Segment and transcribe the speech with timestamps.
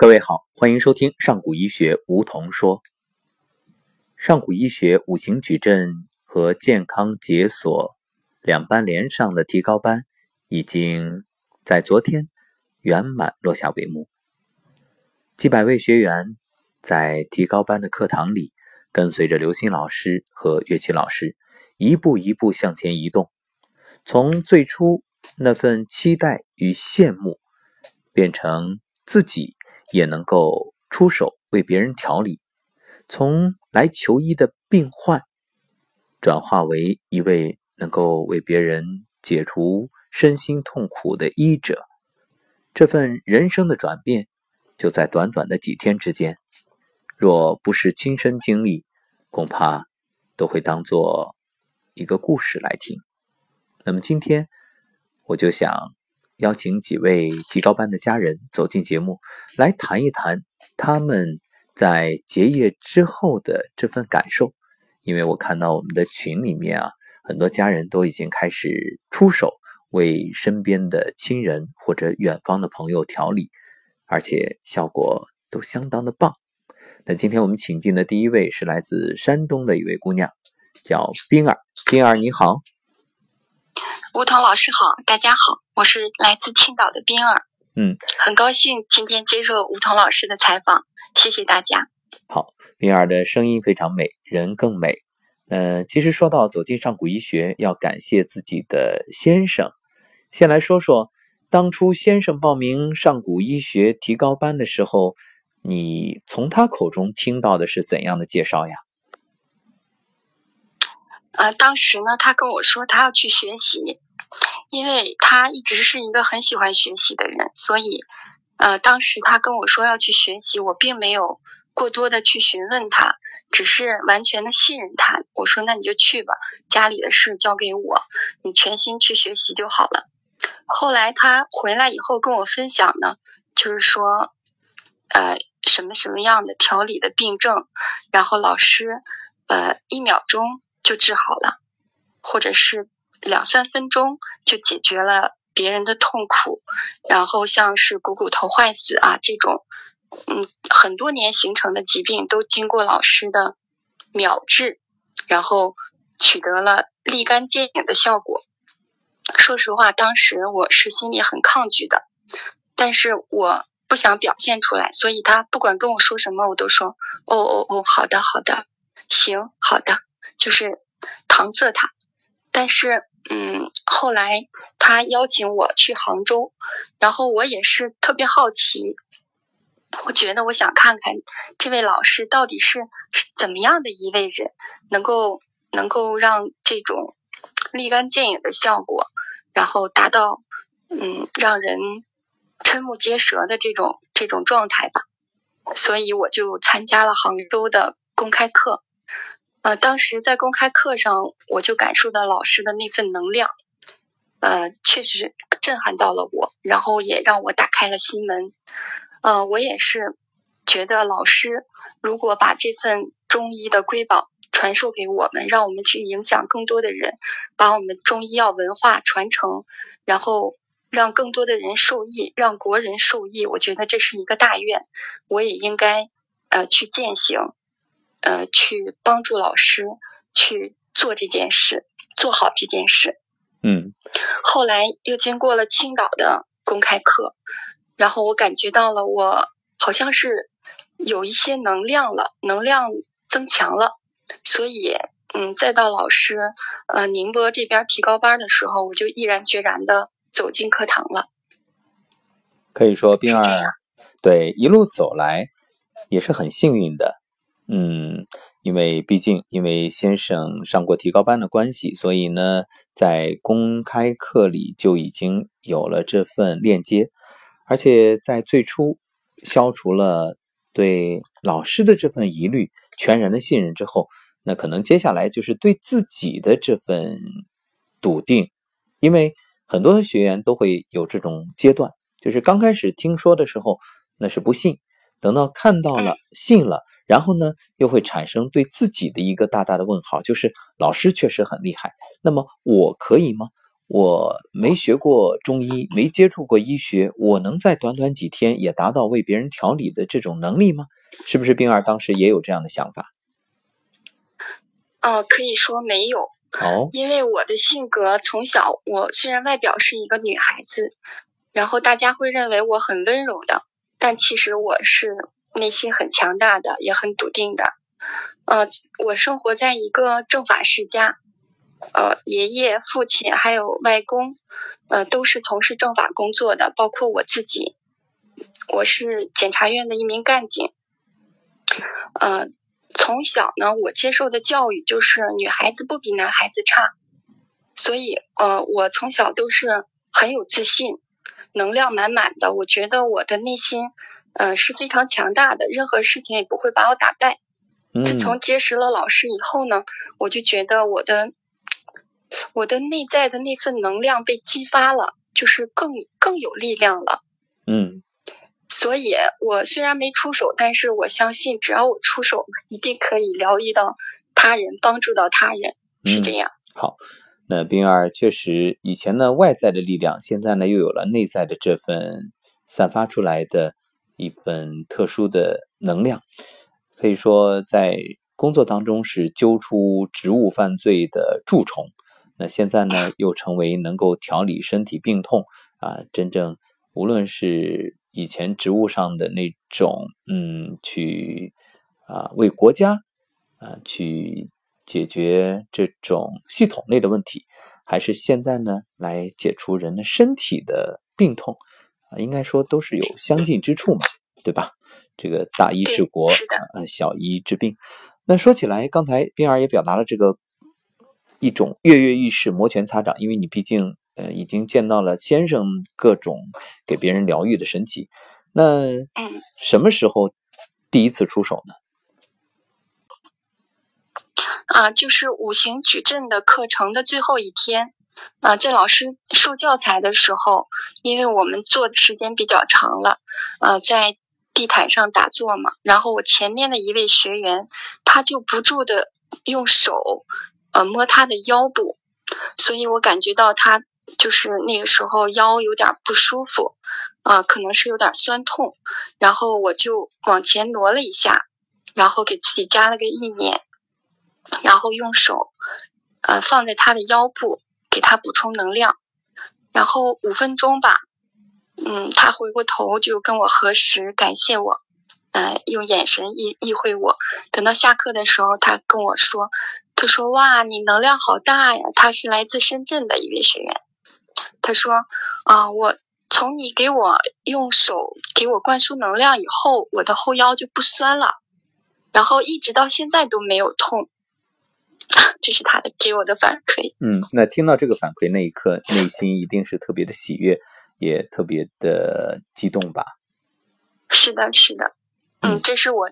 [0.00, 2.82] 各位好，欢迎收听上古医学梧桐说。
[4.16, 7.96] 上古医学五行矩阵和健康解锁
[8.40, 10.04] 两班连上的提高班，
[10.46, 11.24] 已经
[11.64, 12.28] 在昨天
[12.80, 14.08] 圆满落下帷幕。
[15.36, 16.36] 几百位学员
[16.80, 18.52] 在提高班的课堂里，
[18.92, 21.34] 跟随着刘鑫老师和岳琪老师，
[21.76, 23.32] 一步一步向前移动，
[24.04, 25.02] 从最初
[25.38, 27.40] 那份期待与羡慕，
[28.12, 29.57] 变成自己。
[29.92, 32.40] 也能够出手为别人调理，
[33.08, 35.20] 从来求医的病患，
[36.20, 41.84] 转化为一位能够为别人解除身心痛苦的医者，
[42.74, 44.28] 这份人生的转变，
[44.76, 46.38] 就在短短的几天之间。
[47.16, 48.84] 若不是亲身经历，
[49.30, 49.86] 恐怕
[50.36, 51.34] 都会当做
[51.94, 52.98] 一个故事来听。
[53.84, 54.48] 那么今天，
[55.24, 55.97] 我就想。
[56.38, 59.18] 邀请几位提高班的家人走进节目，
[59.56, 60.44] 来谈一谈
[60.76, 61.40] 他们
[61.74, 64.54] 在结业之后的这份感受。
[65.02, 66.90] 因为我看到我们的群里面啊，
[67.24, 69.54] 很多家人都已经开始出手
[69.90, 73.50] 为身边的亲人或者远方的朋友调理，
[74.06, 76.34] 而且效果都相当的棒。
[77.04, 80.30] 那今天我们请进的第一位是来自山东的一位姑娘，
[80.84, 81.58] 叫冰儿。
[81.90, 82.58] 冰儿你好。
[84.14, 85.36] 吴桐老师好，大家好，
[85.78, 87.44] 我是来自青岛的冰儿，
[87.76, 91.88] 嗯，很高兴今天接受吴桐老师的采访，谢谢大家。
[92.26, 95.04] 好，冰儿的声音非常美，人更美。
[95.48, 99.70] 呃，其实说到走进上古医学，要感谢自己的先生。
[100.32, 101.12] 先来说说
[101.48, 105.14] 当初先生报名上古医学提高班的时候，
[105.62, 108.74] 你从他口中听到的是怎样的介绍呀？
[111.30, 114.00] 呃，当时呢，他跟我说他要去学习。
[114.70, 118.00] 因为他一直是一个很喜欢学习的人，所以，
[118.58, 121.40] 呃，当时他跟我说要去学习，我并没有
[121.72, 123.16] 过多的去询问他，
[123.50, 125.22] 只是完全的信任他。
[125.32, 126.34] 我说那你就去吧，
[126.68, 128.02] 家里的事交给我，
[128.42, 130.06] 你全心去学习就好了。
[130.66, 133.16] 后来他回来以后跟我分享呢，
[133.54, 134.34] 就是说，
[135.08, 137.66] 呃，什么什么样的调理的病症，
[138.12, 139.00] 然后老师，
[139.46, 141.58] 呃，一秒钟就治好了，
[142.20, 142.90] 或者是。
[143.20, 146.62] 两三分钟就解决了别人的痛苦，
[147.08, 149.64] 然后像是股骨头坏死啊这种，
[150.26, 153.56] 嗯，很多年形成的疾病都经过老师的
[154.12, 154.80] 秒治，
[155.26, 155.74] 然后
[156.18, 158.44] 取得了立竿见影的效果。
[159.36, 162.04] 说实话，当时我是心里很抗拒的，
[162.74, 166.96] 但是我不想表现出来，所以他不管跟我说什么，我都说
[167.26, 168.64] 哦哦哦，好的好的，
[169.08, 169.98] 行好的，
[170.38, 170.78] 就是
[171.28, 171.90] 搪塞他。
[172.58, 174.48] 但是，嗯，后来
[174.80, 176.52] 他邀请我去杭州，
[176.98, 178.96] 然后我也是特别好奇，
[180.04, 181.14] 我觉得我想看看
[181.56, 182.80] 这位老师到底是
[183.36, 184.50] 怎么样的一位人，
[184.90, 187.14] 能够能够让这种
[187.70, 189.06] 立竿见影的效果，
[189.54, 190.42] 然后达到
[190.90, 191.78] 嗯让人
[192.58, 195.02] 瞠目结舌的这种这种状态吧。
[195.76, 198.82] 所以我就参加了杭州的公开课。
[199.62, 201.14] 呃，当时在公开课上，
[201.48, 203.50] 我就感受到老师的那份能量，
[204.40, 208.52] 呃，确实震撼到了我，然后也让我打开了心门。
[209.22, 210.16] 呃，我也是
[210.64, 211.64] 觉得老师
[212.00, 217.18] 如果把这份中医的瑰宝传授给我们，让我们去影响更多的人，
[217.56, 219.64] 把我们中医药文化传承，
[220.04, 220.54] 然后
[220.88, 224.86] 让更多的人受益，让国人受益，我觉得这是一个大愿，
[225.26, 226.08] 我也应该
[226.48, 227.38] 呃去践行。
[228.20, 229.84] 呃，去帮助老师
[230.34, 231.86] 去做这件事，
[232.16, 233.20] 做好这件事。
[233.62, 233.92] 嗯，
[234.42, 237.34] 后来又经过了青岛的公开课，
[237.96, 240.50] 然后我感觉到了，我好像是
[240.96, 242.90] 有一些能量了，能量
[243.28, 243.98] 增强了，
[244.44, 244.96] 所以，
[245.34, 246.38] 嗯，再到老师
[246.86, 251.28] 呃宁波这边提高班的时候，我就毅然决然的走进课堂了。
[252.72, 253.44] 可以说，冰儿
[254.22, 255.46] 对一路走来
[256.08, 257.20] 也是很幸运的。
[257.70, 258.26] 嗯，
[258.62, 262.62] 因为毕竟因为先生上过提高班的关系，所以呢，
[262.94, 267.10] 在公开课里就已经有了这份链接，
[267.66, 268.96] 而且在最初
[269.44, 270.38] 消除了
[270.72, 274.08] 对老师的这份疑虑，全然的信任之后，
[274.42, 277.18] 那可能接下来就是对自己的这份
[278.00, 278.48] 笃定，
[278.98, 279.34] 因为
[279.66, 283.78] 很多学员都会有这种阶段，就是刚开始听说的时候
[284.16, 284.78] 那是不信，
[285.20, 286.80] 等到看到了信了。
[287.08, 293.48] 然后呢，又会产生对自己的一个大大的问号，就是老师确实很厉害，那么我可以吗？
[293.88, 300.84] 我没学过中医，没接触过医学，我能在短短几天也达到为别人调理的这种能力吗？
[301.24, 303.10] 是不是冰儿当时也有这样的想法？
[305.00, 306.28] 呃，可以说没有。
[306.60, 310.94] 哦，因为我的性格从小，我虽然外表是一个女孩子，
[311.52, 313.62] 然后大家会认为我很温柔的，
[313.98, 315.14] 但其实我是
[315.58, 317.64] 内心很强大的，也很笃定的。
[318.46, 318.68] 呃，
[319.04, 321.18] 我生活在一个政法世家。
[321.92, 324.36] 呃，爷爷、父亲还有外公，
[324.88, 327.76] 呃，都是从事政法工作的，包括我自己，
[328.74, 330.72] 我是检察院的一名干警。
[332.18, 332.48] 呃，
[332.94, 336.82] 从小呢，我接受的教育就是女孩子不比男孩子差，
[337.76, 340.96] 所以呃，我从小都是很有自信，
[341.52, 342.54] 能量满满的。
[342.54, 343.90] 我觉得我的内心，
[344.38, 347.38] 呃，是非常强大的，任何事情也不会把我打败。
[348.04, 349.84] 自从结识了老师以后呢，
[350.18, 351.32] 我就觉得我的。
[352.52, 357.22] 我的内在的那份能量被激发了，就是更更有力量了。
[357.66, 358.02] 嗯，
[358.68, 363.96] 所以我虽然没出手，但是我相信，只要我出手，一定可以疗愈到
[364.34, 365.74] 他人，帮助到他人，
[366.04, 366.50] 是这样。
[366.74, 366.96] 好，
[367.48, 372.30] 那冰儿确实以前呢外在的力量，现在呢又有了内在的这份
[372.66, 373.74] 散发出来的
[374.18, 376.20] 一份特殊的能量，
[376.96, 377.98] 可以说在
[378.36, 381.86] 工作当中是揪出职务犯罪的蛀虫。
[382.36, 385.44] 那现在呢，又成为能够调理身体病痛
[385.78, 386.56] 啊，真正
[386.92, 391.52] 无论是以前职务上的那种，嗯，去
[392.06, 393.00] 啊为国家
[393.58, 394.50] 啊去
[394.86, 397.44] 解决这种系统类的问题，
[397.84, 401.56] 还是现在呢来解除人的身体的病痛
[402.10, 404.00] 啊，应该说都是有相近之处嘛，
[404.42, 404.72] 对吧？
[405.16, 406.30] 这个大医治国，
[406.74, 407.76] 呃，小医治病。
[408.24, 410.38] 那说起来，刚才冰儿也表达了这个。
[411.40, 415.64] 一种跃跃欲试、摩拳擦掌，因为你毕竟呃已经见到了先生
[415.94, 416.36] 各种
[416.84, 418.08] 给别人疗愈的神奇。
[418.50, 418.88] 那
[419.62, 420.34] 什么时候
[420.90, 421.74] 第一次出手呢？
[424.66, 427.94] 啊，就是五行矩阵的课程的最后一天
[428.40, 430.68] 啊，在老师授教材的时候，
[431.02, 433.20] 因为我们坐的时间比较长了，
[433.60, 434.16] 呃，在
[434.54, 437.68] 地毯上打坐嘛，然后我前面的一位学员
[438.04, 439.12] 他就不住的
[439.44, 440.24] 用手。
[440.70, 441.96] 呃，摸他的腰部，
[442.58, 443.82] 所以我感觉到他
[444.18, 446.76] 就是那个时候腰有点不舒服，
[447.22, 448.76] 啊，可能是有点酸痛，
[449.18, 451.46] 然后我就往前挪了一下，
[451.94, 453.62] 然后给自己加了个意念，
[454.62, 455.54] 然后用手，
[456.20, 458.96] 呃，放在他的腰部，给他补充能量，
[459.72, 461.00] 然后五分钟吧，
[461.76, 464.80] 嗯，他回过头就跟我核实，感谢我，
[465.32, 467.16] 呃，用眼神意意会我，
[467.50, 469.50] 等到下课的时候，他跟我说。
[470.00, 473.80] 他说：“哇，你能量好大呀！”他是来自深圳的一位学员。
[474.62, 474.94] 他说
[475.42, 475.96] ：“啊，我
[476.30, 481.26] 从你给我用手给我灌输能量以后，我的后腰就不酸了，
[482.12, 484.08] 然后一直到现在都没有痛。”
[485.40, 486.94] 这是他的给我的反馈。
[487.00, 490.58] 嗯，那听到这个反馈那一刻，内心一定是特别的喜悦，
[490.98, 493.04] 也特别的激动吧？
[494.10, 494.92] 是的，是的。
[495.40, 496.10] 嗯，这是我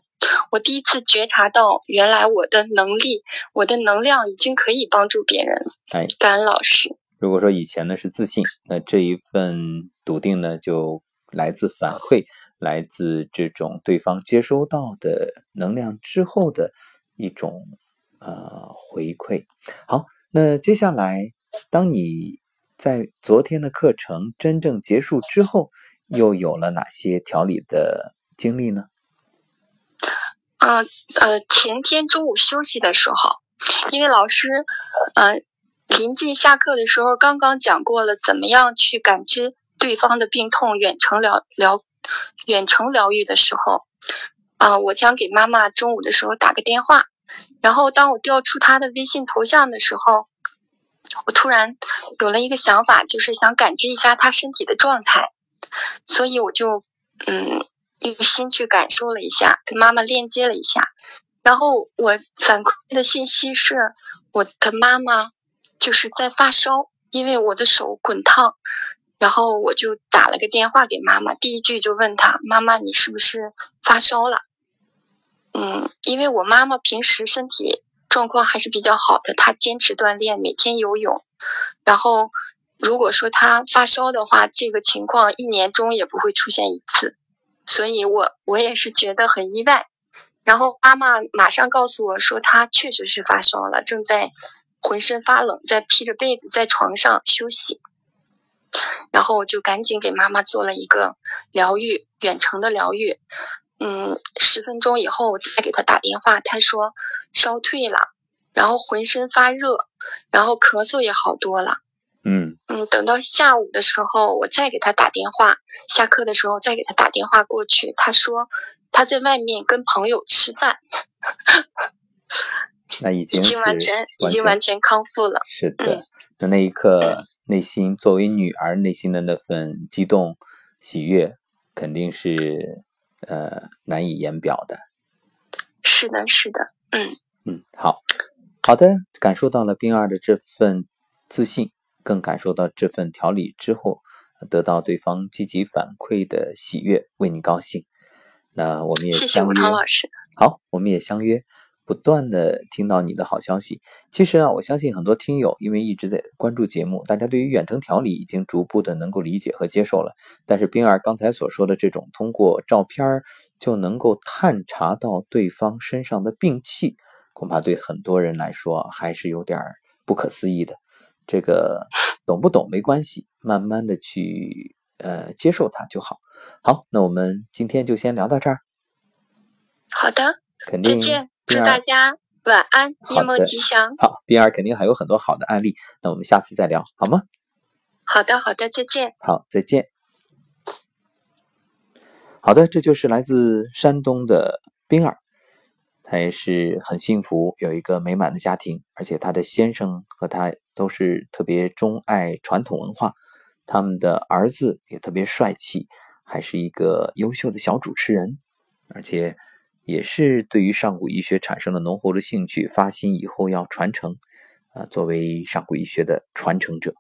[0.53, 5.65] 我第一次觉察到，原来我的能力，我的能量已经可以帮助别人。
[5.91, 6.97] 哎，感恩老师。
[7.19, 11.03] 如果说以前呢是自信，那这一份笃定呢就
[11.33, 12.25] 来自反馈，
[12.59, 16.73] 来自这种对方接收到的能量之后的
[17.17, 17.67] 一种
[18.27, 19.47] 呃回馈。
[19.87, 21.33] 好，那接下来，
[21.71, 22.41] 当你
[22.77, 25.71] 在昨天的课程真正结束之后，
[26.09, 28.87] 又有了哪些调理的经历呢？
[30.59, 30.89] 嗯
[31.21, 33.17] 呃，前天中午休息的时候，
[33.93, 34.49] 因为老师，
[35.15, 35.41] 呃，
[35.87, 41.83] 临近下课的时候刚刚讲过了怎么样去感知对方的病痛，远程疗疗，
[42.47, 43.85] 远程疗愈的时候，
[44.59, 47.05] 啊，我想给妈妈中午的时候打个电话，
[47.61, 50.27] 然后当我调出他的微信头像的时候，
[51.27, 51.77] 我突然
[52.21, 55.31] 有了一个想法，就是想感知一下他身体的状态，
[56.07, 56.85] 所以我就
[57.27, 57.67] 嗯。
[57.99, 60.83] 用心去感受了一下，跟妈妈链接了一下，
[61.43, 63.75] 然后我反馈的信息是，
[64.33, 65.31] 我的妈妈
[65.79, 68.55] 就是在发烧，因为我的手滚烫，
[69.19, 74.43] 然后我就打了个电话给妈妈，第一句就问她：“妈妈，你是不是发烧了？”
[75.59, 81.25] 嗯，因为我妈妈平时身体状况还是比较好的，她坚持锻炼，每天游泳，
[81.83, 82.31] 然后
[82.79, 87.17] 如果说她发烧的话，这个情况一年中也不会出现一次。
[87.65, 89.87] 所以，我我也是觉得很意外。
[90.45, 94.33] 然后妈妈马上告诉我说，她确实是发烧了，正在
[94.83, 97.81] 浑身发冷，在披着被子在床上休息。
[99.11, 101.17] 然后我就赶紧给妈妈做了一个
[101.51, 103.19] 疗愈，远程的疗愈。
[103.79, 106.95] 嗯，十分钟以后我再给他打电话，他说
[107.33, 107.99] 烧退了，
[108.53, 109.77] 然后浑身发热，
[110.31, 111.79] 然后咳嗽也好多了。
[112.25, 118.49] 嗯嗯，等到下午的时候，我再给他打电话，下课的时候再给他打电话过去，他说
[118.91, 120.79] 他在外面跟朋友吃饭。
[123.01, 125.41] 那已经已经完全已经完全康复了。
[125.45, 126.07] 是的，
[126.39, 130.37] 那那一刻内心作为女儿内心的那份激动
[130.81, 131.37] 喜悦，
[131.75, 132.85] 肯定是
[133.27, 134.79] 呃难以言表的。
[135.83, 136.59] 是的，是的，
[136.91, 138.03] 嗯嗯，好
[138.63, 140.87] 好的，感受到了冰二的这份
[141.29, 141.71] 自信，
[142.03, 144.01] 更感受到这份调理之后
[144.51, 147.85] 得到对方积极反馈的喜悦，为你高兴。
[148.53, 150.09] 那我们也谢谢吴涛老师。
[150.35, 151.45] 好，我们也相约。
[151.87, 160.15] 不断的听到你的好消息，其实啊，我相信很多听友因为一直在关注节目，大家对于远程调理已经逐步的能够理解和接受了。
[160.45, 163.23] 但是冰儿刚才所说的这种通过照片
[163.61, 166.97] 就能够探查到对方身上的病气，
[167.33, 169.61] 恐怕对很多人来说还是有点
[170.05, 170.75] 不可思议的。
[171.27, 171.87] 这个
[172.27, 176.19] 懂不懂没关系，慢慢的去呃接受它就好。
[176.63, 178.59] 好，那我们今天就先聊到这儿。
[179.91, 180.99] 好的，肯定。
[181.01, 181.36] 再见。
[181.47, 183.95] 祝大家晚安，夜梦吉祥。
[183.99, 187.23] 好，冰儿肯定还有很多好的案例，那我们下次再聊，好吗？
[188.05, 189.15] 好的，好的，再见。
[189.21, 189.89] 好，再见。
[192.41, 195.19] 好的，这就是来自山东的冰儿，
[196.03, 203.13] 她也是很幸福，有一个美满的家庭，而且她的先生和她都是特别钟爱传统文化，
[203.67, 205.87] 他们的儿子也特别帅气，
[206.25, 208.37] 还是一个优秀的小主持人，
[208.89, 209.37] 而且。
[209.87, 214.17] 也是对于上古医学产生了浓厚的兴趣，发心以后要传承，
[214.75, 216.93] 啊，作为上古医学的传承者。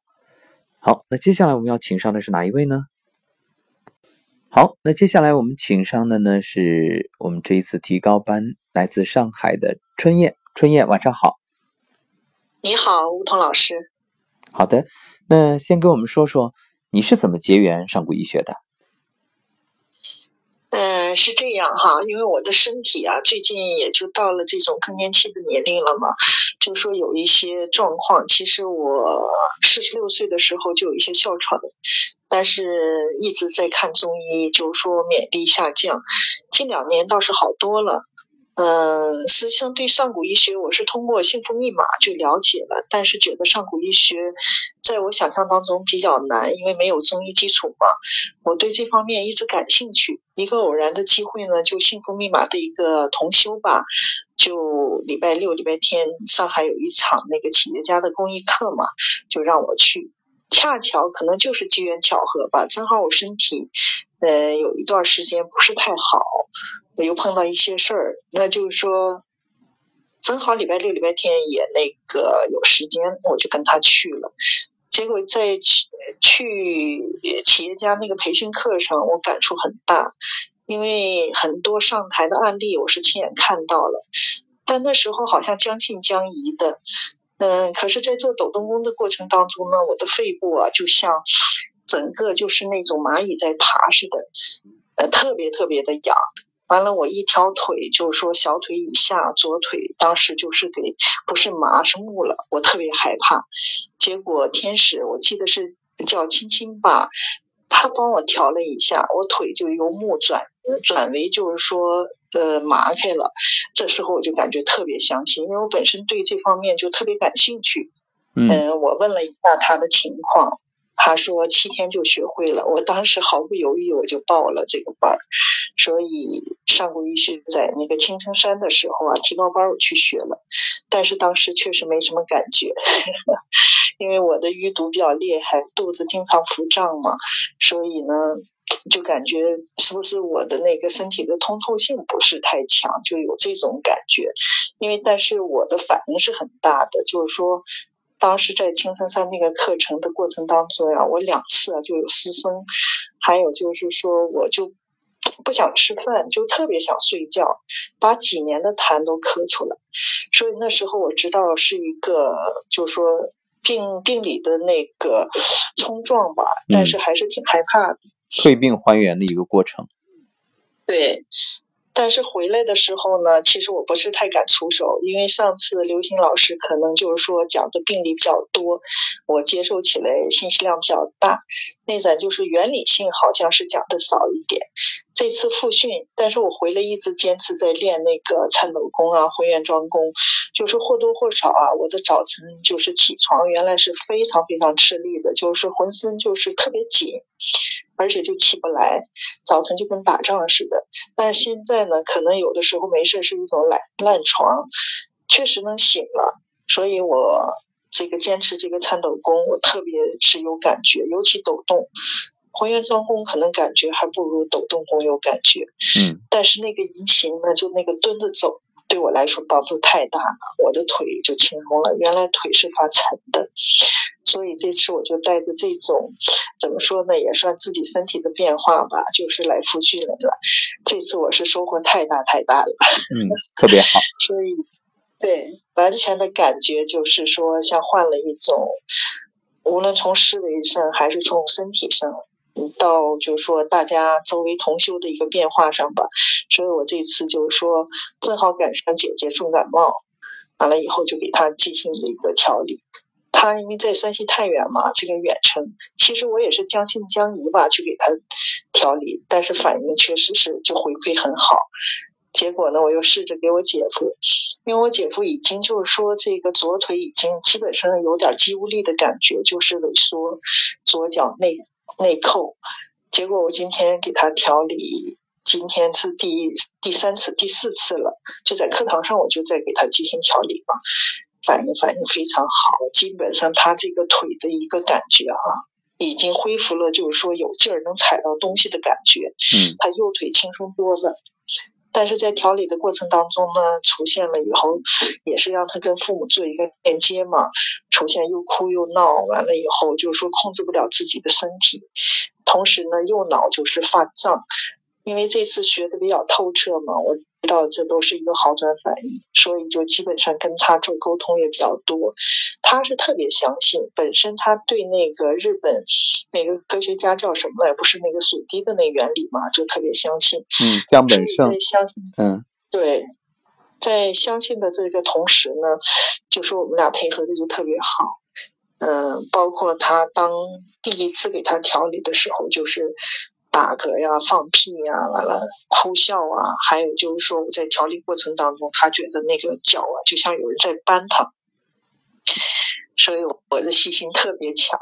[0.78, 2.84] 好，那接下来我们要请上的是哪一位呢？
[4.48, 10.36] 好，那接下来我们请上的呢是我们这一次提高班来自上海的春燕。
[10.54, 11.40] 春燕，晚上好。
[12.62, 13.74] 你好，吴彤老师。
[14.52, 14.86] 好的，
[15.28, 16.52] 那先给我们说说
[16.90, 18.54] 你是怎么结缘上古医学的？
[20.70, 26.08] 嗯，是这样哈，因为我的身体啊，最近也就到了这种更年期的年龄了嘛，
[26.60, 28.26] 就说有一些状况。
[28.26, 29.30] 其实我
[29.62, 31.58] 四十六岁的时候就有一些哮喘，
[32.28, 36.02] 但是一直在看中医，就说免疫力下降。
[36.50, 38.02] 近两年倒是好多了。
[38.56, 44.16] 嗯，实际上对上古医学，我是通过幸福密码就了解了，但是觉得上古医学
[44.82, 47.86] 在我想象当中比较难，因为没有中医基础嘛。
[48.44, 53.84] 我对这方面一直感兴趣，一个偶然的机会呢，就幸福密码的一个同修吧，
[54.38, 58.86] 就礼拜六、礼拜天上海有一场那个企业家的公益课嘛，
[59.28, 60.12] 就让我去。
[60.48, 63.68] 恰巧可能就是机缘巧合吧，正好我身体，
[64.20, 66.22] 呃，有一段时间不是太好。
[66.96, 69.22] 我又碰到一些事儿，那就是说，
[70.22, 74.32] 正好礼拜六、礼拜天也那个有时间，我就跟他去了。
[74.90, 75.88] 结果在去
[76.20, 80.14] 去企业家那个培训课上，我感触很大，
[80.64, 84.06] 因为很多上台的案例我是亲眼看到了，
[84.64, 86.80] 但那时候好像将信将疑的。
[87.38, 91.12] 嗯，可是，在做抖动功的过程当中呢，我的肺部啊，就像
[91.86, 94.16] 整个就是那种蚂蚁在爬似的，
[94.96, 96.16] 呃，特别特别的痒。
[96.68, 100.96] 完了，我一条腿，就是说小腿以下，左腿当时就是给
[101.26, 103.44] 不是麻是木了，我特别害怕。
[103.98, 107.08] 结果天使，我记得是叫青青吧，
[107.68, 110.42] 他帮我调了一下，我腿就由木转
[110.82, 113.32] 转为就是说呃麻开了。
[113.74, 117.92] 这时候我就感觉特别相信，因为我本身对这方面就特别感兴趣。
[118.34, 120.60] 嗯，我问了一下他的情况。
[120.96, 125.18] 他说七天就学会了，我当时毫不犹豫我就报了这个班儿，
[125.76, 130.42] 所以上过医学在那个青城山的时候啊，提高班我去学了，
[130.88, 132.72] 但是当时确实没什么感觉，
[133.98, 137.12] 因为我的淤毒比较厉害，肚子经常腹胀嘛，
[137.60, 138.14] 所以呢
[138.90, 144.30] 就感觉是不是我的那个身体的通透性不是太强，就有这种感觉，
[144.78, 147.62] 因为但是我的反应是很大的，就是说。
[148.18, 152.64] 当时在青城山那个课程的过程当中呀，我两次啊就有失声，
[153.20, 154.72] 还有就是说我就
[155.44, 157.60] 不想吃饭，就特别想睡觉，
[157.98, 159.76] 把几年的痰都咳出来。
[160.32, 162.34] 所以那时候我知道是一个，
[162.70, 163.04] 就是说
[163.62, 165.28] 病病理的那个
[165.76, 167.98] 冲撞吧，但是还是挺害怕的。
[168.30, 169.86] 退病还原的一个过程。
[170.86, 171.24] 对。
[171.96, 178.82] 但是回来的时候呢，其实我不是太敢出手，因为上次刘星老师可能就是说讲的病例比较多，
[179.24, 181.40] 我接受起来信息量比较大。
[181.86, 184.60] 内在就是原理性好像是讲的少一点。
[185.14, 190.12] 这次复训，但是我回来一直坚持在练那个颤抖功啊、混元桩功，
[190.54, 197.08] 就是或多或少啊，我的早晨就是起床原来是非常非常吃力的，就是浑身就是特别紧。
[197.98, 199.08] 而且就起不来，
[199.46, 200.86] 早晨就跟打仗似的。
[201.14, 204.66] 但是现在呢，可能有的时候没事是一种懒烂床，
[205.28, 206.38] 确实能醒了。
[206.68, 207.40] 所以我
[207.90, 211.88] 这个坚持这个颤抖功，我特别是有感觉，尤其抖动。
[212.52, 215.60] 浑圆桩功可能感觉还不如抖动功有感觉。
[215.98, 216.20] 嗯。
[216.30, 218.60] 但是那个移形呢，就那个蹲着走。
[218.88, 221.96] 对我来说帮助太大了，我的腿就轻松了。
[221.98, 223.50] 原来腿是发沉的，
[224.24, 226.14] 所以这次我就带着这种，
[226.60, 230.38] 怎么说呢，也算自己身体的变化吧，就是来复训来了。
[230.84, 232.72] 这次我是收获太大太大了，
[233.18, 233.26] 嗯，
[233.56, 233.98] 特别好。
[234.24, 234.54] 所以，
[235.18, 238.68] 对，完全的感觉就是说，像换了一种，
[239.64, 242.10] 无论从思维上还是从身体上。
[242.78, 246.08] 到就是说大家周围同修的一个变化上吧，
[246.48, 247.86] 所以我这次就是说
[248.18, 249.92] 正好赶上姐姐重感冒，
[250.56, 252.78] 完了以后就给她进行了一个调理。
[253.30, 258.06] 她因为在山西太原嘛，这个远程，其实我也是将信将疑吧，去给她
[258.72, 261.58] 调理，但是反应确实是就回馈很好。
[262.36, 264.14] 结果呢，我又试着给我姐夫，
[264.64, 270.38] 因为我姐夫已经就是说这个左腿已经基本上有点肌无力的感觉，就是萎缩，
[270.84, 271.56] 左脚内。
[271.98, 272.58] 内扣，
[273.10, 276.52] 结果我今天给他调理，今天是第
[276.82, 280.74] 第三次、第四次了，就在课堂上我就在给他进行调理嘛，
[281.46, 282.50] 反应反应非常好，
[282.92, 285.48] 基本上他这个腿的一个感觉啊，
[285.96, 291.16] 已经恢复了，就是说有劲儿能踩到东西的感觉，嗯，他右腿轻松多了。
[291.96, 294.78] 但是在调理的过程当中呢，出现了以后，
[295.24, 297.48] 也是让他跟父母做一个链接嘛，
[297.88, 301.80] 出现又哭又闹，完了以后就是说控制不了自己的身体，
[302.44, 304.44] 同时呢右脑就是发胀，
[305.04, 307.16] 因为这次学的比较透彻嘛，我。
[307.46, 312.14] 知道这都是一个好转反应，所以就基本上跟他做沟通也比较多。
[312.60, 315.84] 他是特别相信，本身他对那个日本
[316.32, 320.40] 那个科学家叫什么来，不是那个水滴的那原理嘛，就特别相信。
[320.40, 321.60] 嗯，江本胜。
[321.60, 322.02] 相信。
[322.18, 323.06] 嗯，对，
[323.80, 325.78] 在相信的这个同时呢，
[326.28, 327.86] 就说我们俩配合的就特别好。
[328.78, 330.30] 嗯，包括他当
[330.82, 332.94] 第一次给他调理的时候，就是。
[333.56, 341.32] 打嗝呀，放屁呀，完了哭笑啊，还有就是说我在调理过程当中，他觉得那个脚啊，就像有人在扳他，
[342.98, 344.78] 所以我的细心特别强。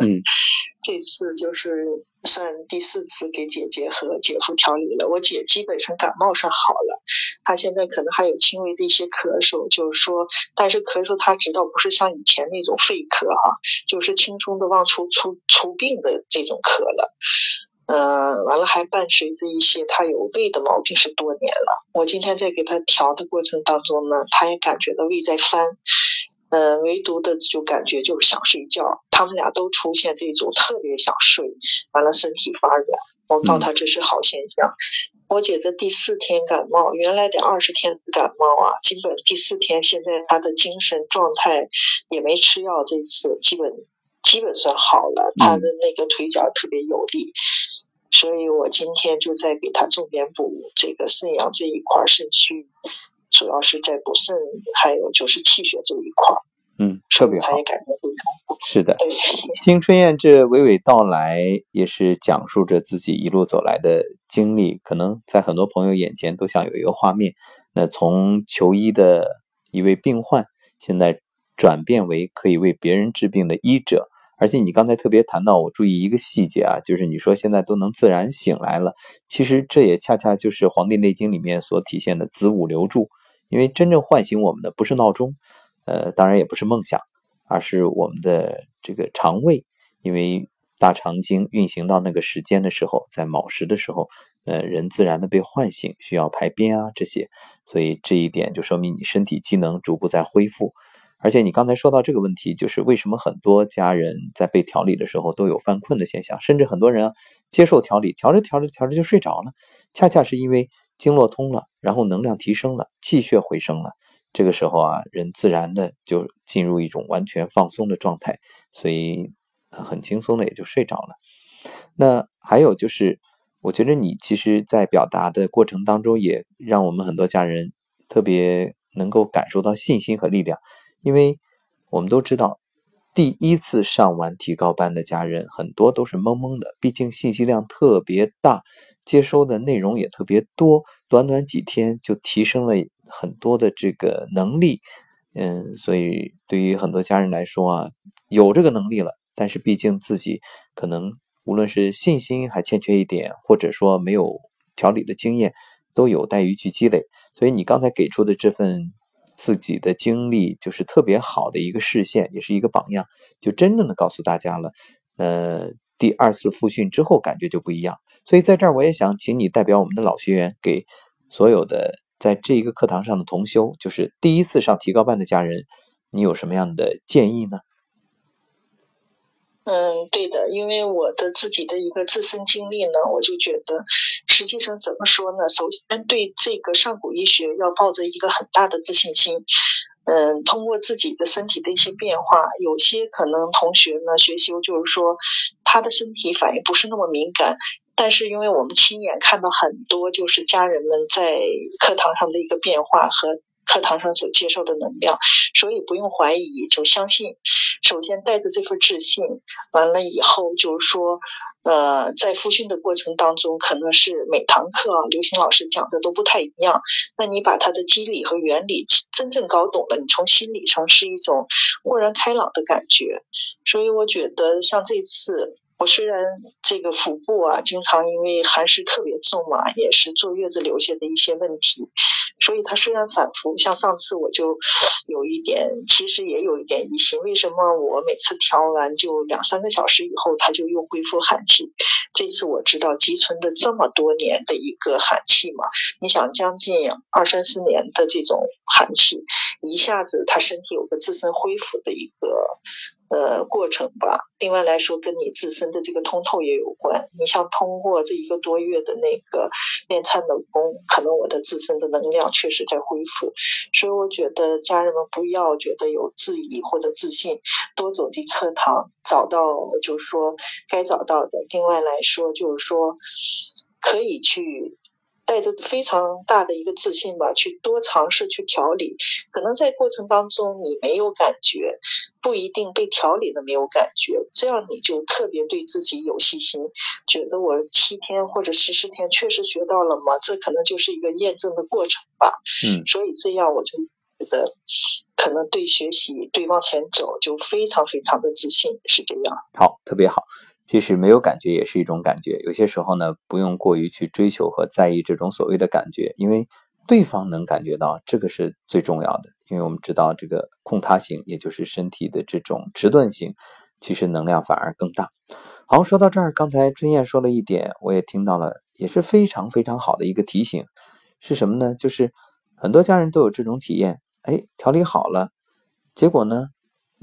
[0.00, 0.22] 嗯，
[0.86, 5.08] 这次就是算第四次给姐姐和姐夫调理了。
[5.08, 7.02] 我姐基本上感冒上好了，
[7.42, 13.58] 她现在可能还有轻微的一些咳嗽，就是说，但是咳嗽她知道不是像以前那种肺咳啊，
[13.88, 17.12] 就是轻松的往出出出病的这种咳了。
[17.88, 21.86] 嗯，完了还伴随着一些他有胃的毛病是多年了。
[21.94, 25.66] 我今天在给他调的过程当中呢，他也感觉到胃在翻，
[26.50, 29.02] 嗯，唯独的就感觉就是想睡觉。
[29.10, 31.46] 他们俩都出现这种特别想睡，
[31.92, 32.86] 完了身体发软。
[33.26, 34.74] 我告诉他这是好现象。
[35.28, 41.68] 我姐这第四天感冒，原来得二十天感冒啊，基本第四天现在他的精神状态
[42.10, 43.72] 也没吃药，这次基本
[44.28, 47.32] 基本算好了，他的那个腿脚特别有力。
[48.10, 52.68] 所以我今天就在给他重点补这个肾阳这一块肾虚，
[53.30, 54.36] 主要是在补肾，
[54.74, 56.36] 还有就是气血这一块。
[56.78, 57.50] 嗯，特别好。
[57.50, 58.56] 他也感觉非常好。
[58.66, 58.96] 是的，
[59.62, 64.78] 听春燕这娓娓道来，也是讲述着自己一路走来的经历。
[64.84, 67.32] 可能在很多朋友眼前都想有一个画面，
[67.72, 69.26] 那从求医的
[69.70, 70.44] 一位病患，
[70.78, 71.20] 现在
[71.56, 74.07] 转变为可以为别人治病的医者。
[74.38, 78.94] 而且你刚才特别谈到，我注意一个细节啊，就是你说现在都能自然醒来了，
[79.28, 83.08] 其实这也恰恰就是《黄帝内经》里面所体现的子午流注。
[83.48, 85.34] 因为真正唤醒我们的不是闹钟，
[85.86, 87.00] 呃，当然也不是梦想，
[87.48, 89.64] 而是我们的这个肠胃。
[90.02, 90.48] 因为
[90.78, 94.06] 大肠经运行到那个时间的时候，在卯时的时候，
[94.44, 97.28] 呃，人自然的被唤醒，需要排便啊这些，
[97.64, 100.74] 所以这一点就说明你身体机能逐步在恢复。
[101.18, 107.12] 而且你刚才说到这个问题，就是为什么很多家人在被调理的时候都有犯困的现象，甚至很多人
[107.50, 109.52] 接受调理，调着调着调着就睡着了，
[109.92, 113.90] 恰恰是因为经络通了，然后能量提升了，气血回升了，
[114.32, 118.38] 这个时候啊，人自然的就进入一种完全放松的状态，
[118.72, 119.30] 所以
[119.70, 121.14] 很轻松的也就睡着了。
[121.94, 123.18] 那还有就是。
[123.60, 127.72] 我觉得你其实，在表达的过程当中，也让我们很多家人
[128.08, 130.60] 特别能够感受到信心和力量，
[131.02, 131.38] 因为
[131.90, 132.58] 我们都知道，
[133.14, 138.62] 第一次上完提高班的家人很多都是懵懵的，毕竟信息量特别大，
[139.04, 142.74] 接收的内容也特别多，短短几天就提升了
[143.06, 144.80] 很多的这个能力，
[145.34, 147.90] 嗯，所以对于很多家人来说啊，
[148.28, 150.40] 有这个能力了，但是毕竟自己
[150.74, 151.12] 可能。
[151.44, 154.38] 无论是信心还欠缺一点，或者说没有
[154.76, 155.54] 调理的经验，
[155.94, 157.04] 都有待于去积累。
[157.36, 158.92] 所以你刚才给出的这份
[159.38, 163.06] 自己的经历，就是特别好的一个视线，也是一个榜样，
[163.40, 164.72] 就真正的告诉大家了。
[165.16, 167.96] 呃，第二次复训之后感觉就不一样。
[168.24, 170.84] 所以在这儿，我也想请你代表我们的老学员，给
[171.30, 175.62] 所有的在这一个课堂上的同修，就是第一次上提高班的家人，
[176.10, 177.58] 你有什么样的建议呢？
[179.68, 183.84] 嗯，对的，因为我的自己的一个自身经历呢，我就觉得，
[184.26, 185.46] 实际上怎么说呢？
[185.50, 189.44] 首先对这个上古医学要抱着一个很大的自信心。
[190.06, 195.18] 嗯，通过自己的身体的一些变化，有些可能同学呢学习就是说，
[195.64, 197.58] 他的身体反应不是那么敏感，
[197.94, 201.42] 但是因为我们亲眼看到很多就是家人们在
[201.78, 203.38] 课堂上的一个变化和。
[203.68, 205.18] 课堂上所接受的能量，
[205.54, 207.36] 所以不用怀疑，就相信。
[207.82, 209.24] 首先带着这份自信，
[209.72, 211.20] 完了以后就是说，
[211.62, 216.80] 呃，在复训的过程当中，可能是每堂课啊刘星老师讲的都不太一样。
[217.16, 221.46] 那你把它的机理和原理真正搞懂了，你从心理上是一种
[221.84, 223.22] 豁然开朗的感觉。
[223.64, 225.58] 所以我觉得像这次。
[225.78, 226.24] 我虽然
[226.60, 231.88] 这个腹部啊，经常因为寒湿特别重嘛，也是坐月子留下的一些问题，
[232.40, 234.58] 所以它虽然反复，像上次我就
[235.06, 241.72] 有一点，其实也有一点疑心，为什么我每次调完就两三个小时以后，它就又恢复寒气？
[242.12, 245.64] 这次我知道积存的这么多年的一个寒气嘛，
[246.00, 249.24] 你想将近二三十年的这种寒气，
[249.62, 252.46] 一下子他身体有个自身恢复的一个。
[253.10, 254.18] 呃，过程吧。
[254.38, 257.08] 另外来说，跟你自身的这个通透也有关。
[257.18, 259.50] 你像通过这一个多月的那个
[259.88, 263.32] 练参的功，可能我的自身的能量确实在恢复。
[263.72, 267.40] 所以我觉得家人们不要觉得有质疑或者自信，
[267.74, 270.36] 多走进课堂，找到就是说
[270.68, 271.30] 该找到的。
[271.50, 272.96] 另外来说，就是说
[273.80, 274.78] 可以去。
[275.28, 278.96] 带着非常大的一个自信吧，去多尝试去调理，
[279.30, 281.78] 可能在过程当中你没有感觉，
[282.22, 286.62] 不一定被调理的没有感觉，这样你就特别对自己有信心，
[287.06, 290.18] 觉得我七天或者十四天确实学到了吗？
[290.22, 292.32] 这可能就是一个验证的过程吧。
[292.66, 293.76] 嗯，所以这样我就
[294.18, 294.54] 觉得，
[295.14, 299.36] 可能对学习对往前走就非常非常的自信，是这样。
[299.52, 300.24] 好，特别好。
[300.68, 302.38] 即使没有感觉，也是一种感觉。
[302.44, 306.46] 有些时候呢，不用过于去追求和在意这种所谓的感觉，因为
[306.86, 309.30] 对方能感觉到，这个是最重要的。
[309.48, 313.34] 因为我们知道，这个控他型，也就是身体的这种迟钝性，
[313.80, 315.08] 其实能量反而更大。
[315.66, 320.66] 好，说到这儿，刚才春燕说了一点，我也听到了，也是非常非常好的一个提醒，
[321.18, 321.74] 是什么呢？
[321.74, 322.12] 就是
[322.54, 325.30] 很多家人都有这种体验，哎，调理好了，
[325.94, 326.48] 结果呢，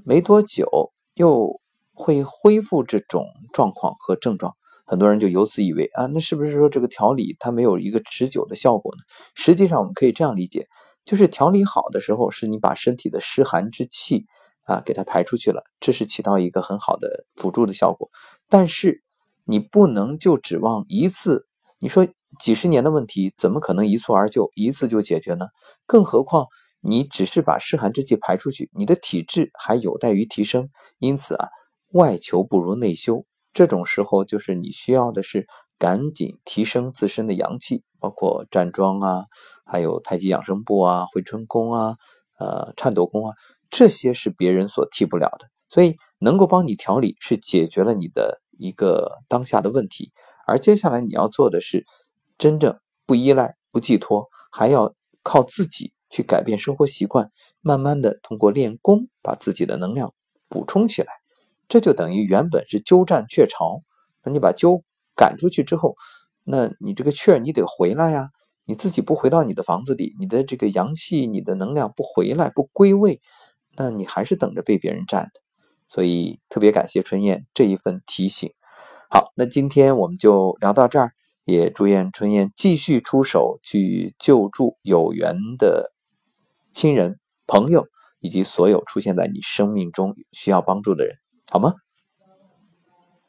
[0.05, 1.59] 没多久又。
[1.95, 4.53] 会恢复这种状况和症状，
[4.85, 9.01] 很多人就由此以为啊，那是不是说这个调理它没有一个持久的效果呢？
[9.33, 10.67] 实际上，我们可以这样理解，
[11.05, 14.25] 就是调理好的时候，是你把身体的湿寒之气
[14.65, 18.09] 啊给它排出去了，这是起到一个很好的辅助的效果。
[18.49, 19.01] 但是
[19.45, 21.47] 你不能就指望一次，
[21.79, 22.05] 你说
[22.39, 25.47] 几十年的问题怎么可能一蹴而就，一次就解决呢？
[25.85, 26.47] 更何况
[26.81, 31.47] 你只是把湿寒之气排出去，你的体质还有待于提升，因此啊。
[31.91, 39.25] 外求不如内修，这种时候就是你需要的是赶紧提升自身的阳气，包括站桩啊，
[39.65, 41.95] 还有太极养生步啊、回春功啊、
[42.39, 43.35] 呃颤抖功啊，
[43.69, 45.49] 这些是别人所替不了的。
[45.67, 50.11] 所以能够帮你调理，是解决了你的一个当下的问题。
[50.45, 51.85] 而接下来你要做的是，
[52.37, 54.93] 真正不依赖、不寄托，还要
[55.23, 60.13] 靠自己去改变生活习惯，慢慢的通过练功，把自己的能量
[60.47, 61.13] 补充起来。
[61.67, 63.81] 这就等于原本是鸠占鹊巢，
[64.23, 64.83] 那你把鸠
[65.15, 65.95] 赶出去之后，
[66.43, 68.29] 那你这个雀你得回来呀，
[68.65, 73.21] 你自己不回到你的房子里，你的这个阳气、你的能量不回来、不归位，
[73.77, 75.41] 那你还是等着被别人占的。
[75.87, 78.51] 所以特别感谢春燕这一份提醒。
[79.09, 81.11] 好，那今天我们就聊到这儿，
[81.45, 85.93] 也祝愿春燕继续出手去救助有缘的
[86.71, 87.87] 亲人、朋友
[88.19, 91.15] 以及所有出现在你生命中需要帮助的人。
[91.49, 91.73] 好吗？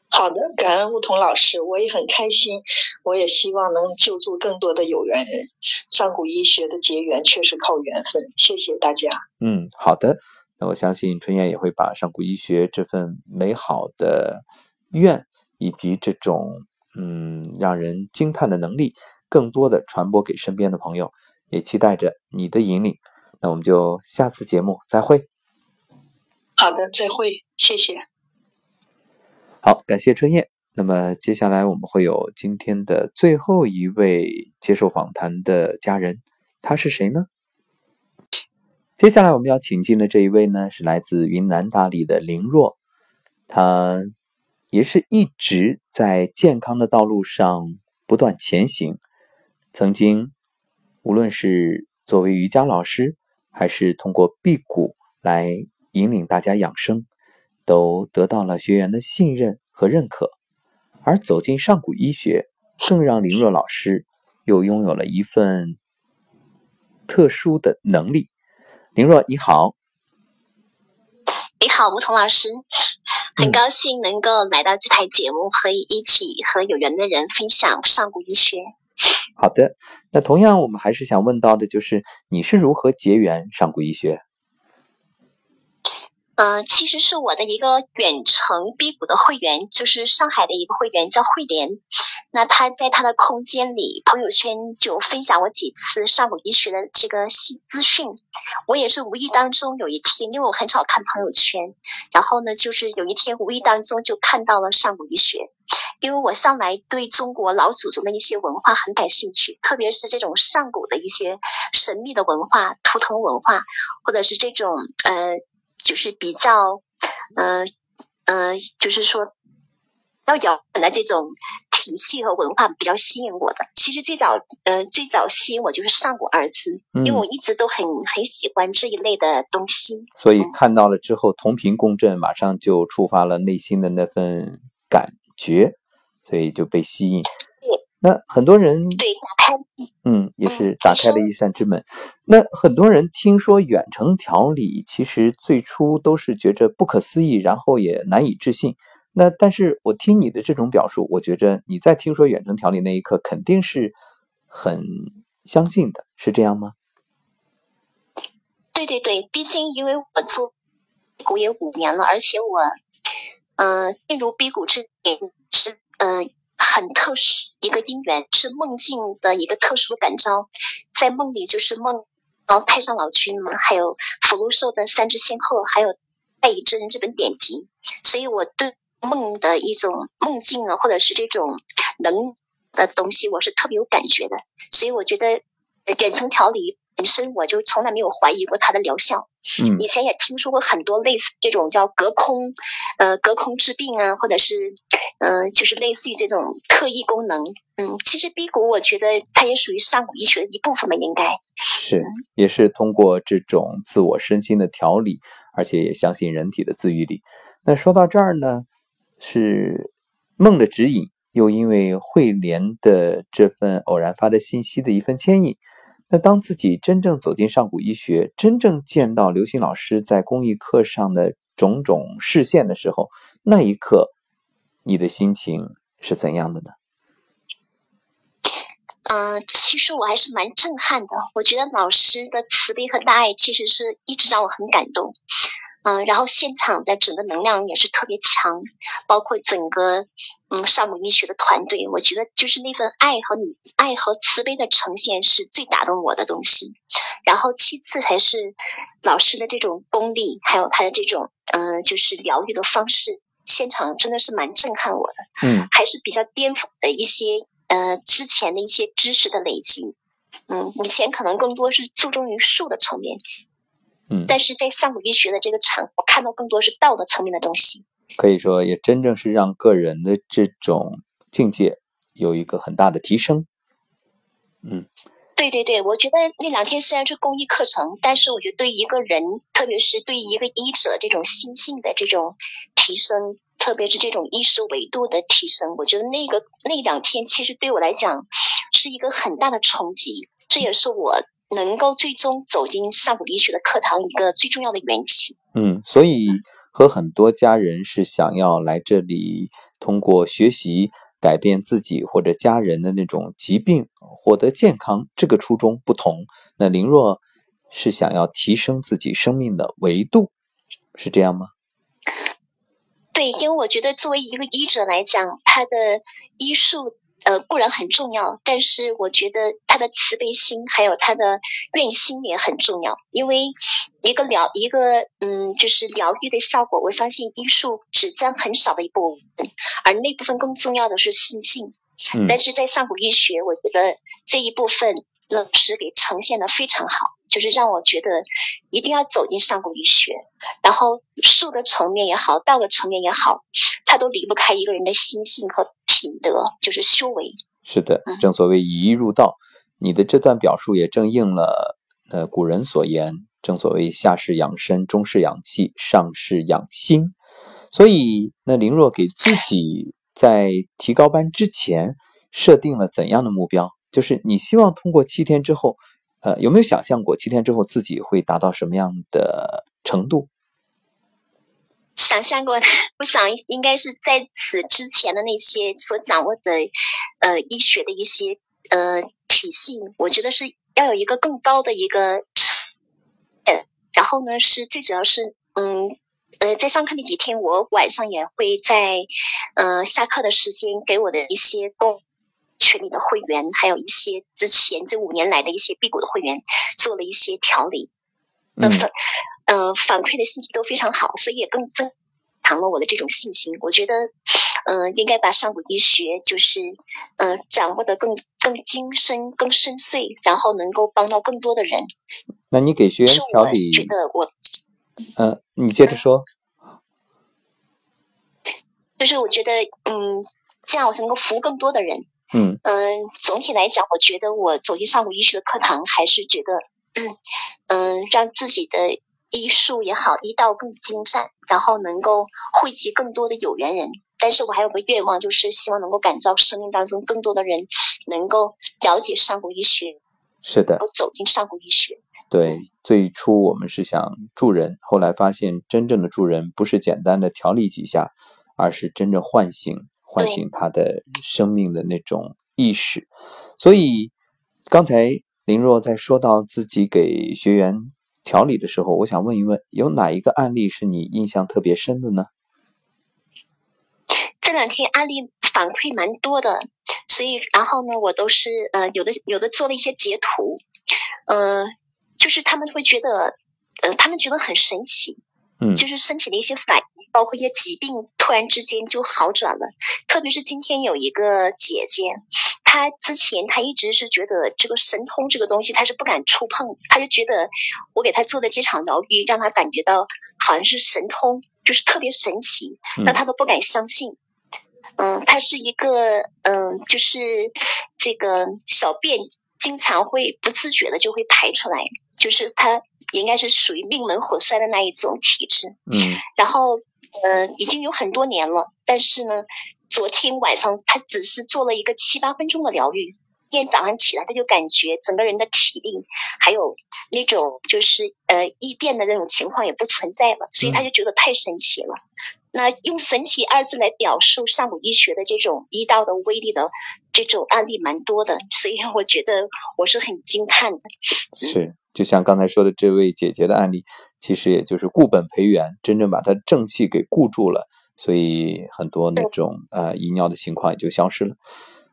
[0.09, 2.61] 好的，感恩梧桐老师，我也很开心，
[3.03, 5.45] 我也希望能救助更多的有缘人。
[5.91, 9.11] 上古医学的结缘确实靠缘分，谢谢大家。
[9.39, 10.17] 嗯，好的，
[10.59, 14.43] 那我相信春燕也会把上古医学这份美好的
[14.91, 15.27] 愿
[15.59, 16.61] 以及这种
[16.97, 18.95] 嗯让人惊叹的能力，
[19.29, 21.11] 更多的传播给身边的朋友，
[21.49, 22.95] 也期待着你的引领。
[23.41, 25.27] 那我们就下次节目再会。
[26.59, 27.99] 好的，再会，谢谢。
[29.61, 30.49] 好，感谢春燕。
[30.73, 36.23] 那么接下来我们会有今天的最后一位接受访谈的家人，
[36.63, 37.25] 他是谁呢？
[38.95, 42.79] 接下来我们要请进的这一位呢，是来自云南大理的林若，
[43.47, 43.99] 他
[44.71, 48.97] 也是一直在健康的道路上不断前行。
[49.71, 50.31] 曾经，
[51.03, 53.15] 无论是作为瑜伽老师，
[53.51, 55.67] 还是通过辟谷来
[55.97, 57.05] 引领大家养生。
[57.65, 60.29] 都得到了学员的信任和认可，
[61.03, 62.45] 而走进上古医学，
[62.87, 64.05] 更让林若老师
[64.45, 65.77] 又拥有了一份
[67.07, 68.29] 特殊的能力。
[68.93, 69.75] 林若，你好！
[71.59, 72.47] 你好，梧桐老师，
[73.35, 78.59] 很高兴能够来到这台节目，可以一起和有缘的人分享上古医学。
[79.35, 79.75] 好的，
[80.13, 84.21] 那同样我们还是想问到的就是，你是如何结缘上古医学？
[86.37, 91.69] 嗯，其实是我的一个远程辟谷的会员，就是上海的一个会员叫慧莲。
[92.29, 98.05] 那他在他的空间里朋友圈就分享我几次上古医学的这个新资讯。
[98.67, 101.73] 我也是无意当中有一天，因为我很少看朋友圈，
[102.13, 105.39] 然后呢，就是有一天无意当中就看到了上古医学。
[106.01, 111.39] 因为我向来对中国老祖宗的一些文化很感兴趣，特别是这种上古的一些
[111.73, 113.63] 神秘的文化、图腾文化，
[114.03, 114.69] 或者是这种
[115.03, 115.37] 呃。
[115.83, 116.81] 就是比较，
[117.35, 117.67] 嗯
[118.25, 119.33] 嗯，就是说，
[120.25, 121.29] 要遥远的这种
[121.71, 123.67] 体系和文化比较吸引我的。
[123.75, 130.05] 其实最早，嗯，最早吸引我就是上古二字，因为我一直都很很喜欢这一类的东西。
[130.17, 134.59] 所以看到了之后，同频共振，马上就触发了内心的那份
[134.89, 135.73] 感觉，
[136.23, 137.23] 所以就被吸引。
[137.99, 139.53] 那很多人对打开，
[140.03, 141.83] 嗯，也是打开了一扇之门。
[142.25, 148.75] 那很多人听说远程调理，其实最初都是觉着不可思议，然后也难以置信。
[149.13, 153.93] 那但是我听你的这种表述，我觉着你在听说远程调理那一刻，肯定是
[154.45, 154.83] 很
[155.45, 156.73] 相信的，是这样吗？
[158.73, 160.53] 对对对，毕竟因为我做
[161.17, 162.59] 辟谷也五年了，而且我，
[163.55, 165.17] 嗯，进入辟谷之前
[165.49, 166.29] 是嗯。
[166.57, 170.49] 很特殊一个因缘，是梦境的一个特殊感召，
[170.93, 172.05] 在梦里就是梦
[172.45, 175.95] 到太上老君嘛，还有福禄寿的三支仙鹤，还有
[176.41, 177.67] 太乙真人这本典籍，
[178.03, 181.61] 所以我对梦的一种梦境啊，或者是这种
[181.99, 182.35] 能
[182.73, 184.37] 的东西，我是特别有感觉的，
[184.71, 185.43] 所以我觉得
[185.99, 186.77] 远程调理。
[186.97, 189.29] 本身我就从来没有怀疑过它的疗效，
[189.63, 192.55] 嗯，以前也听说过很多类似这种叫隔空，
[192.97, 194.55] 呃，隔空治病啊，或者是，
[195.19, 197.43] 嗯，就是类似于这种特异功能，
[197.75, 201.37] 嗯，其实辟谷我觉得它也属于上古医学的一部分吧，应该
[201.79, 205.19] 是，也是通过这种自我身心的调理，
[205.55, 207.21] 而且也相信人体的自愈力。
[207.63, 208.63] 那说到这儿呢，
[209.19, 209.91] 是
[210.35, 215.57] 梦的指引，又因为慧莲的这份偶然发的信息的一份牵引。
[216.09, 223.09] 那当自己真正走进上古医学，真正见到刘星老师在公益课上的种种视线的时候，
[223.43, 224.11] 那一刻，
[224.83, 226.71] 你的心情是怎样的呢？
[229.09, 231.07] 嗯，其实我还是蛮震撼的。
[231.33, 235.13] 我觉得老师的慈悲和大爱，其实是一直让我很感动。
[235.87, 238.61] 嗯，然后现场的整个能量也是特别强，
[239.07, 240.05] 包括整个
[240.49, 246.73] 嗯上古医学的团队，我觉得就是那份爱和你爱和慈悲的呈现是最打动我的东西。
[247.23, 248.37] 然后其次还是
[249.01, 255.47] 老师的这种功力，还有他的这种嗯就是疗愈的方式，现场真的是蛮震撼我的。
[255.47, 257.25] 嗯，还是比较颠覆的一些
[257.67, 259.95] 呃之前的一些知识的累积。
[260.49, 263.19] 嗯，以前可能更多是注重于术的层面。
[264.09, 267.85] 嗯，但是在上古医学的这个场，我看到更多是道德层面的东西。
[268.15, 271.79] 可以说，也真正是让个人的这种境界
[272.13, 273.45] 有一个很大的提升。
[274.63, 274.85] 嗯，
[275.35, 282.37] 对对对，我觉得那两天虽然是公益课程，但是我觉得对一个人，特别是对一个医者这种心性的这种
[282.75, 288.25] 提升，特别是这种意识维度的提升，我觉得那个那两天其实对我来讲
[288.73, 290.29] 是一个很大的冲击。
[290.47, 291.13] 这也是我。
[291.55, 295.37] 能够最终走进上古医学的课堂，一个最重要的缘起。
[295.55, 296.27] 嗯，所以
[296.71, 306.25] 和很多家人是想要来这里通过学习改变自己或者家人的那种疾病，获得健康，这个初衷不同。
[306.57, 307.21] 那林若
[307.71, 310.31] 是想要提升自己生命的维度，
[310.95, 311.47] 是这样吗？
[313.13, 315.69] 对，因为我觉得作为一个医者来讲，他的
[316.37, 316.93] 医术。
[317.27, 321.41] 呃，固然很重要，但是我觉得他的慈悲心还有他的
[321.73, 322.95] 愿心也很重要。
[323.11, 323.51] 因为
[324.01, 329.51] 一个疗一个嗯，就是疗愈的效果，我相信医术只占很少的一部分，
[329.83, 331.73] 而那部分更重要的是心性。
[332.29, 334.95] 但是在上古医学，我觉得这一部分
[335.27, 337.16] 老师给呈现的非常好。
[337.29, 338.09] 就是让我觉得
[338.69, 340.13] 一定要走进上古医学，
[340.63, 343.43] 然后术的层面也好，道的层面也好，
[343.85, 347.25] 它都离不开一个人的心性和品德，就是修为。
[347.63, 349.35] 是的，正所谓以医入道，
[349.79, 351.77] 你的这段表述也正应了
[352.09, 357.07] 呃古人所言，正所谓下士养身，中士养气，上士养心。
[357.71, 361.95] 所以，那林若给自己在提高班之前
[362.31, 363.69] 设定了怎样的目标？
[363.91, 365.75] 就是你希望通过七天之后。
[366.21, 370.27] 呃，有没有想象过七天之后自己会达到什么样的程度？
[371.95, 372.55] 想象过，
[372.99, 376.51] 我想应该是在此之前的那些所掌握的
[377.19, 378.37] 呃医学的一些
[378.69, 382.23] 呃体系，我觉得是要有一个更高的一个，
[383.45, 385.97] 呃，然后呢是最主要是嗯
[386.39, 388.99] 呃在上课那几天，我晚上也会在
[389.55, 392.03] 呃下课的时间给我的一些工。
[392.59, 396.41] 群里的会员，还有一些之前这五年来的一些辟谷的会员，
[396.77, 397.89] 做了一些调理，
[398.55, 398.91] 那反
[399.45, 401.91] 呃反馈的信息都非常好，所以也更增
[402.43, 403.53] 强了我的这种信心。
[403.61, 403.93] 我觉得，
[404.65, 406.61] 嗯，应该把上古医学就是
[407.17, 411.83] 嗯掌握的更更精深、更深邃，然后能够帮到更多的人。
[412.49, 413.71] 那你给学员调理？
[413.71, 414.31] 觉得我，
[415.17, 416.23] 嗯，你接着说。
[418.97, 419.51] 就是我觉得，
[419.83, 420.25] 嗯，
[420.63, 422.05] 这样我才能够服务更多的人。
[422.33, 426.53] 嗯嗯，总体来讲，我觉得我走进上古医学的课堂，还是觉得，
[427.67, 433.89] 嗯，让自己的医术也好，医道更精湛，然后能够汇集更多的有缘人。
[434.19, 437.67] 但是我还有个愿望，就是希望能够感召生命当中更多的人
[438.07, 439.99] 能够了解上古医学。
[440.41, 441.99] 是的，走进上古医学。
[442.29, 448.11] 对，最初我们是想助人，后来发现真正的助人不是简单的调理几下，
[448.57, 449.73] 而是真正唤醒。
[450.09, 453.07] 唤醒他的生命的那种意识，
[453.57, 454.11] 所以
[454.69, 457.91] 刚才林若在说到自己给学员
[458.23, 462.25] 调理的时候，我想问一问，有哪一个案例是你印象特别深的呢？
[464.39, 466.61] 这两天案例反馈蛮多的，
[467.09, 470.57] 所以然后呢，我都是呃有的有的做了一些截图，
[471.27, 471.65] 呃，
[472.17, 473.35] 就是他们会觉得，
[473.81, 475.17] 呃，他们觉得很神奇，
[475.59, 476.81] 嗯，就是身体的一些反。
[477.11, 479.67] 包括一些疾病突然之间就好转了，
[480.07, 482.03] 特别是今天有一个姐姐，
[482.63, 487.49] 她之前她一直是觉得这个神通这个东西她是不敢触碰，她就觉得
[487.93, 494.17] 我给她做的这场疗愈让她感觉到好像是神通，就是特别神奇，那她都不敢相信。
[494.97, 497.19] 嗯，她是一个嗯，就是
[497.97, 499.19] 这个小便
[499.57, 501.79] 经常会不自觉的就会排出来，
[502.17, 502.81] 就是她
[503.13, 505.67] 应该是属于命门火衰的那一种体质。
[505.91, 506.77] 嗯，然后。
[507.23, 509.43] 呃，已经有很多年了，但是呢，
[509.89, 513.15] 昨天晚上他只是做了一个七八分钟的疗愈，
[513.49, 516.05] 今天早上起来他就感觉整个人的体力
[516.39, 516.75] 还有
[517.11, 521.93] 那种就是呃异变的那种情况也不存在了，所以他就觉得太神奇了。
[522.51, 526.71] 那用“神奇”二字来表述上古医学的这种医道的威力的
[527.11, 530.79] 这种案例蛮多的，所以我觉得我是很惊叹的。
[531.35, 531.75] 是。
[531.93, 533.83] 就像刚才说的这位姐姐的案例，
[534.19, 541.35] 其实也就是固本培元，真正把它正气给固住了，所以很多那种呃遗尿的情况也就消失了。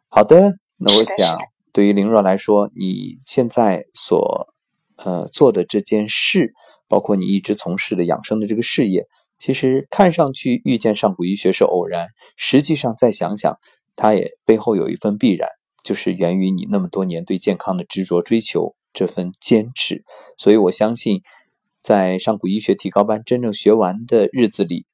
[0.09, 1.39] 好的，那我想
[1.73, 4.49] 对于林若来说，你现在所
[4.97, 6.53] 呃做的这件事，
[6.89, 9.07] 包括你一直从事的养生的这个事业，
[9.39, 13.59] 其实看上去遇见上古医学是偶然，实际上再想想，
[13.97, 15.49] 它也背后有一份必然，
[15.83, 18.75] 就是源于你那么多年对健康的执着追求。
[18.97, 20.05] 这份坚持，
[20.39, 21.21] 所以我相信，
[21.85, 24.87] 在上古医学提高班真正学完的日子里，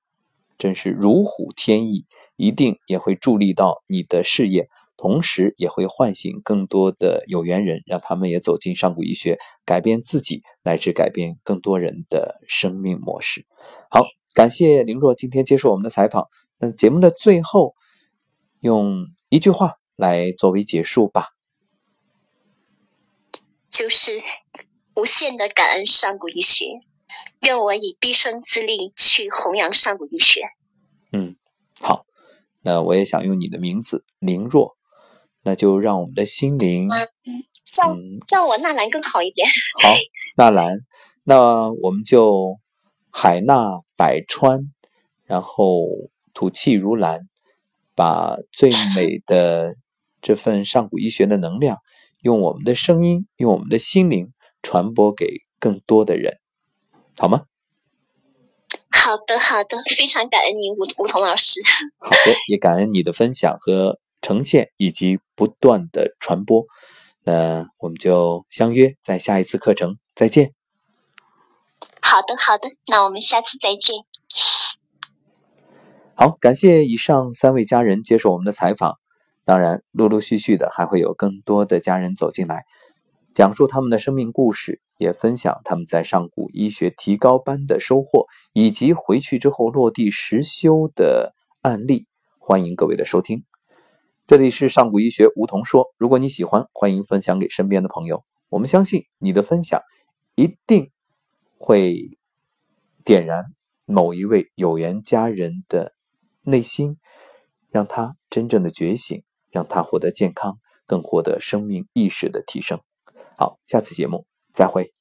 [0.59, 2.05] 真是如虎添翼，
[2.35, 13.47] 一定也会助力到你的事业，同时也会唤醒更多的有缘人，让他们也走进上古医学，改变自己，乃至改变更多人的生命模式。
[13.89, 14.05] 好，
[14.35, 16.27] 感谢林若今天接受我们的采访。
[16.59, 17.77] 那节目的最后，
[18.59, 21.29] 用一句话来作为结束吧。
[23.69, 24.19] 就是
[24.97, 26.65] 无限的感恩上古医学，
[27.41, 30.43] 愿我以毕生之力去弘扬上古医学。
[31.13, 31.37] 嗯，
[31.81, 32.05] 好，
[32.63, 34.77] 那我也想用你的名字林若，
[35.43, 36.89] 那就让我们的心灵，
[37.65, 37.97] 叫
[38.27, 39.49] 叫我纳兰更好一点。
[39.83, 39.89] 好，
[40.37, 40.79] 纳兰，
[41.25, 42.59] 那我们就
[43.11, 44.71] 海纳百川，
[45.25, 45.87] 然后
[46.33, 47.29] 吐气如兰，
[47.95, 49.75] 把最美的
[50.23, 51.79] 这份上古医学的能量，
[52.21, 54.33] 用我们的声音，用我们的心灵
[54.63, 56.39] 传播给更多的人。
[57.21, 57.43] 好吗？
[58.91, 61.61] 好的，好的， 非常感恩你，吴吴彤老师。
[61.99, 66.65] 好的，也感恩你的分享和呈现，以及不断的传播。
[67.25, 70.55] 那我们就相约在下一次课程再见。
[72.01, 73.97] 好的，好的，那我们下次再见。
[76.15, 78.99] 好，感谢以上三位家人接受我们的采访。
[79.45, 82.65] 当然，陆陆续续的还会有更多的家人走进来，
[83.33, 84.81] 讲述他们的生命故事。
[85.01, 92.07] 也分享他们在上古医学提高班的收获，以及回去之后落地实修的案例。
[92.39, 93.45] 欢迎各位的收听，
[94.27, 95.87] 这里是上古医学梧桐说。
[95.97, 98.25] 如果你喜欢，欢迎分享给身边的朋友。
[98.51, 99.81] 我们相信你的分享
[100.35, 100.91] 一定
[101.57, 102.19] 会
[103.03, 103.47] 点燃
[103.87, 105.95] 某一位有缘家人的
[106.43, 106.99] 内心，
[107.71, 112.83] 让他真正的觉醒，让他获得健康，更获得生命意识的提升。
[113.41, 114.27] 好，下次节目。
[114.53, 114.93] 再会。